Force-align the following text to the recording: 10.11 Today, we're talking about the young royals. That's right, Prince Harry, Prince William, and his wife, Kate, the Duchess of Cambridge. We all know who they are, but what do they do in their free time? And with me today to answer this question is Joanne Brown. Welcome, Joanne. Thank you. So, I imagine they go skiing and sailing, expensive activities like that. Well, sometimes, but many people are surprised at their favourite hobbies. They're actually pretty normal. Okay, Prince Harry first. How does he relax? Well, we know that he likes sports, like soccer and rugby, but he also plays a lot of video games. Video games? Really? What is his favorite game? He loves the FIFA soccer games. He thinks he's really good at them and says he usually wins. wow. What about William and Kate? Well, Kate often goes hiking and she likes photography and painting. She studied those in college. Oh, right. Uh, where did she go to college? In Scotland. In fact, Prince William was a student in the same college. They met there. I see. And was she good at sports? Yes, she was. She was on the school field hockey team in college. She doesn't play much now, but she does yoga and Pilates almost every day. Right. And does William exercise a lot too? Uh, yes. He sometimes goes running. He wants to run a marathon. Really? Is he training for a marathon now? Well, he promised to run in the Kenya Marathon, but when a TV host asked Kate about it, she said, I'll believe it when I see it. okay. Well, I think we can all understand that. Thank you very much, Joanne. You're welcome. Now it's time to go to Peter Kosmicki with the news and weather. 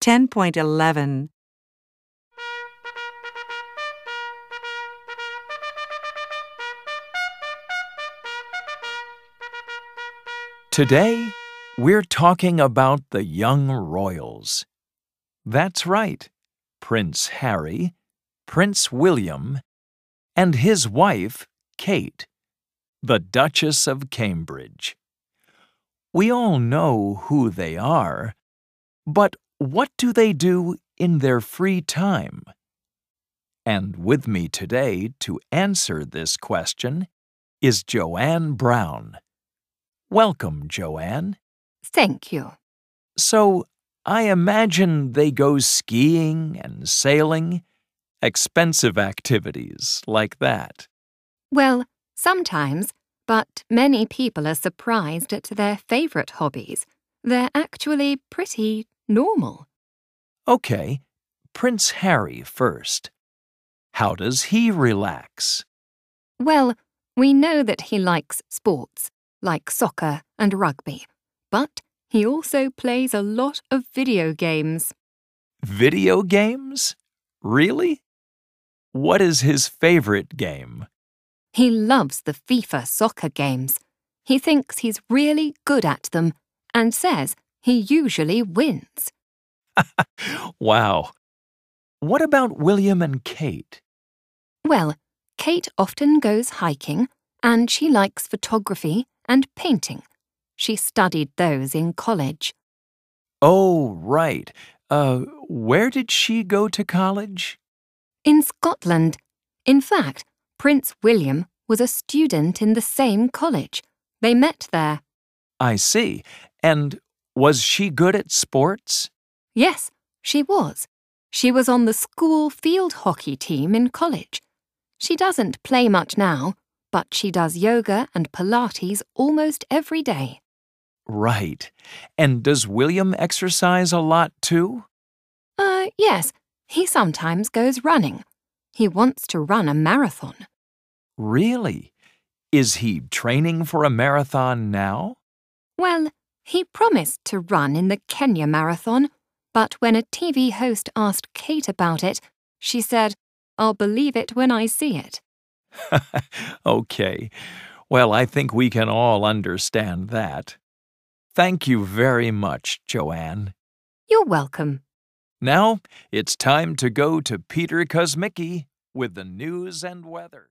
10.11 0.00 1.28
Today, 10.70 11.28
we're 11.76 12.00
talking 12.00 12.58
about 12.58 13.02
the 13.10 13.24
young 13.24 13.70
royals. 13.70 14.64
That's 15.44 15.84
right, 15.84 16.30
Prince 16.80 17.28
Harry, 17.28 17.92
Prince 18.46 18.90
William, 18.90 19.60
and 20.34 20.54
his 20.54 20.88
wife, 20.88 21.46
Kate, 21.76 22.26
the 23.02 23.18
Duchess 23.18 23.86
of 23.86 24.08
Cambridge. 24.08 24.96
We 26.14 26.32
all 26.32 26.58
know 26.58 27.20
who 27.24 27.50
they 27.50 27.76
are, 27.76 28.34
but 29.06 29.36
what 29.60 29.90
do 29.98 30.10
they 30.10 30.32
do 30.32 30.76
in 30.96 31.18
their 31.18 31.38
free 31.38 31.82
time? 31.82 32.42
And 33.66 33.94
with 33.94 34.26
me 34.26 34.48
today 34.48 35.10
to 35.20 35.38
answer 35.52 36.02
this 36.02 36.38
question 36.38 37.06
is 37.60 37.82
Joanne 37.82 38.54
Brown. 38.54 39.18
Welcome, 40.08 40.64
Joanne. 40.66 41.36
Thank 41.84 42.32
you. 42.32 42.52
So, 43.18 43.66
I 44.06 44.22
imagine 44.22 45.12
they 45.12 45.30
go 45.30 45.58
skiing 45.58 46.58
and 46.64 46.88
sailing, 46.88 47.62
expensive 48.22 48.96
activities 48.96 50.00
like 50.06 50.38
that. 50.38 50.88
Well, 51.52 51.84
sometimes, 52.16 52.94
but 53.28 53.62
many 53.68 54.06
people 54.06 54.48
are 54.48 54.54
surprised 54.54 55.34
at 55.34 55.44
their 55.44 55.76
favourite 55.86 56.30
hobbies. 56.30 56.86
They're 57.22 57.50
actually 57.54 58.16
pretty 58.30 58.86
normal. 59.10 59.66
Okay, 60.48 61.00
Prince 61.52 61.90
Harry 61.90 62.42
first. 62.42 63.10
How 63.94 64.14
does 64.14 64.44
he 64.44 64.70
relax? 64.70 65.64
Well, 66.38 66.74
we 67.16 67.34
know 67.34 67.62
that 67.62 67.82
he 67.82 67.98
likes 67.98 68.40
sports, 68.48 69.10
like 69.42 69.70
soccer 69.70 70.22
and 70.38 70.54
rugby, 70.54 71.04
but 71.50 71.80
he 72.08 72.24
also 72.24 72.70
plays 72.70 73.12
a 73.12 73.22
lot 73.22 73.60
of 73.70 73.84
video 73.94 74.32
games. 74.32 74.92
Video 75.62 76.22
games? 76.22 76.96
Really? 77.42 78.02
What 78.92 79.20
is 79.20 79.40
his 79.40 79.68
favorite 79.68 80.36
game? 80.36 80.86
He 81.52 81.70
loves 81.70 82.22
the 82.22 82.32
FIFA 82.32 82.86
soccer 82.86 83.28
games. 83.28 83.78
He 84.24 84.38
thinks 84.38 84.78
he's 84.78 85.00
really 85.10 85.54
good 85.64 85.84
at 85.84 86.04
them 86.12 86.32
and 86.72 86.94
says 86.94 87.36
he 87.60 87.78
usually 87.78 88.42
wins. 88.42 89.12
wow. 90.60 91.10
What 92.00 92.22
about 92.22 92.58
William 92.58 93.02
and 93.02 93.22
Kate? 93.22 93.80
Well, 94.66 94.94
Kate 95.38 95.68
often 95.78 96.18
goes 96.18 96.50
hiking 96.60 97.08
and 97.42 97.70
she 97.70 97.88
likes 97.88 98.26
photography 98.26 99.06
and 99.26 99.46
painting. 99.54 100.02
She 100.56 100.76
studied 100.76 101.30
those 101.36 101.74
in 101.74 101.92
college. 101.94 102.54
Oh, 103.40 103.92
right. 103.94 104.52
Uh, 104.90 105.20
where 105.48 105.88
did 105.88 106.10
she 106.10 106.44
go 106.44 106.68
to 106.68 106.84
college? 106.84 107.58
In 108.24 108.42
Scotland. 108.42 109.16
In 109.64 109.80
fact, 109.80 110.24
Prince 110.58 110.94
William 111.02 111.46
was 111.68 111.80
a 111.80 111.86
student 111.86 112.60
in 112.60 112.74
the 112.74 112.82
same 112.82 113.28
college. 113.28 113.82
They 114.20 114.34
met 114.34 114.68
there. 114.72 115.00
I 115.58 115.76
see. 115.76 116.22
And 116.62 116.98
was 117.34 117.62
she 117.62 117.90
good 117.90 118.16
at 118.16 118.30
sports? 118.30 119.10
Yes, 119.54 119.90
she 120.22 120.42
was. 120.42 120.86
She 121.30 121.52
was 121.52 121.68
on 121.68 121.84
the 121.84 121.92
school 121.92 122.50
field 122.50 122.92
hockey 122.92 123.36
team 123.36 123.74
in 123.74 123.90
college. 123.90 124.42
She 124.98 125.16
doesn't 125.16 125.62
play 125.62 125.88
much 125.88 126.18
now, 126.18 126.54
but 126.92 127.14
she 127.14 127.30
does 127.30 127.56
yoga 127.56 128.08
and 128.14 128.32
Pilates 128.32 129.02
almost 129.14 129.64
every 129.70 130.02
day. 130.02 130.40
Right. 131.06 131.70
And 132.18 132.42
does 132.42 132.68
William 132.68 133.14
exercise 133.18 133.92
a 133.92 134.00
lot 134.00 134.32
too? 134.42 134.84
Uh, 135.58 135.86
yes. 135.96 136.32
He 136.66 136.86
sometimes 136.86 137.48
goes 137.48 137.82
running. 137.82 138.22
He 138.72 138.86
wants 138.86 139.26
to 139.28 139.40
run 139.40 139.68
a 139.68 139.74
marathon. 139.74 140.46
Really? 141.18 141.92
Is 142.52 142.76
he 142.76 143.00
training 143.10 143.64
for 143.64 143.84
a 143.84 143.90
marathon 143.90 144.70
now? 144.70 145.16
Well, 145.76 146.10
he 146.50 146.64
promised 146.64 147.24
to 147.24 147.38
run 147.38 147.76
in 147.76 147.86
the 147.86 148.00
Kenya 148.08 148.44
Marathon, 148.44 149.08
but 149.54 149.74
when 149.74 149.94
a 149.94 150.02
TV 150.02 150.50
host 150.50 150.90
asked 150.96 151.32
Kate 151.32 151.68
about 151.68 152.02
it, 152.02 152.20
she 152.58 152.80
said, 152.80 153.14
I'll 153.56 153.72
believe 153.72 154.16
it 154.16 154.34
when 154.34 154.50
I 154.50 154.66
see 154.66 154.96
it. 154.96 155.20
okay. 156.66 157.30
Well, 157.88 158.12
I 158.12 158.26
think 158.26 158.52
we 158.52 158.68
can 158.68 158.88
all 158.88 159.24
understand 159.24 160.10
that. 160.10 160.56
Thank 161.36 161.68
you 161.68 161.84
very 161.86 162.32
much, 162.32 162.80
Joanne. 162.84 163.54
You're 164.08 164.24
welcome. 164.24 164.80
Now 165.40 165.78
it's 166.10 166.34
time 166.34 166.74
to 166.76 166.90
go 166.90 167.20
to 167.20 167.38
Peter 167.38 167.84
Kosmicki 167.84 168.66
with 168.92 169.14
the 169.14 169.24
news 169.24 169.84
and 169.84 170.04
weather. 170.04 170.48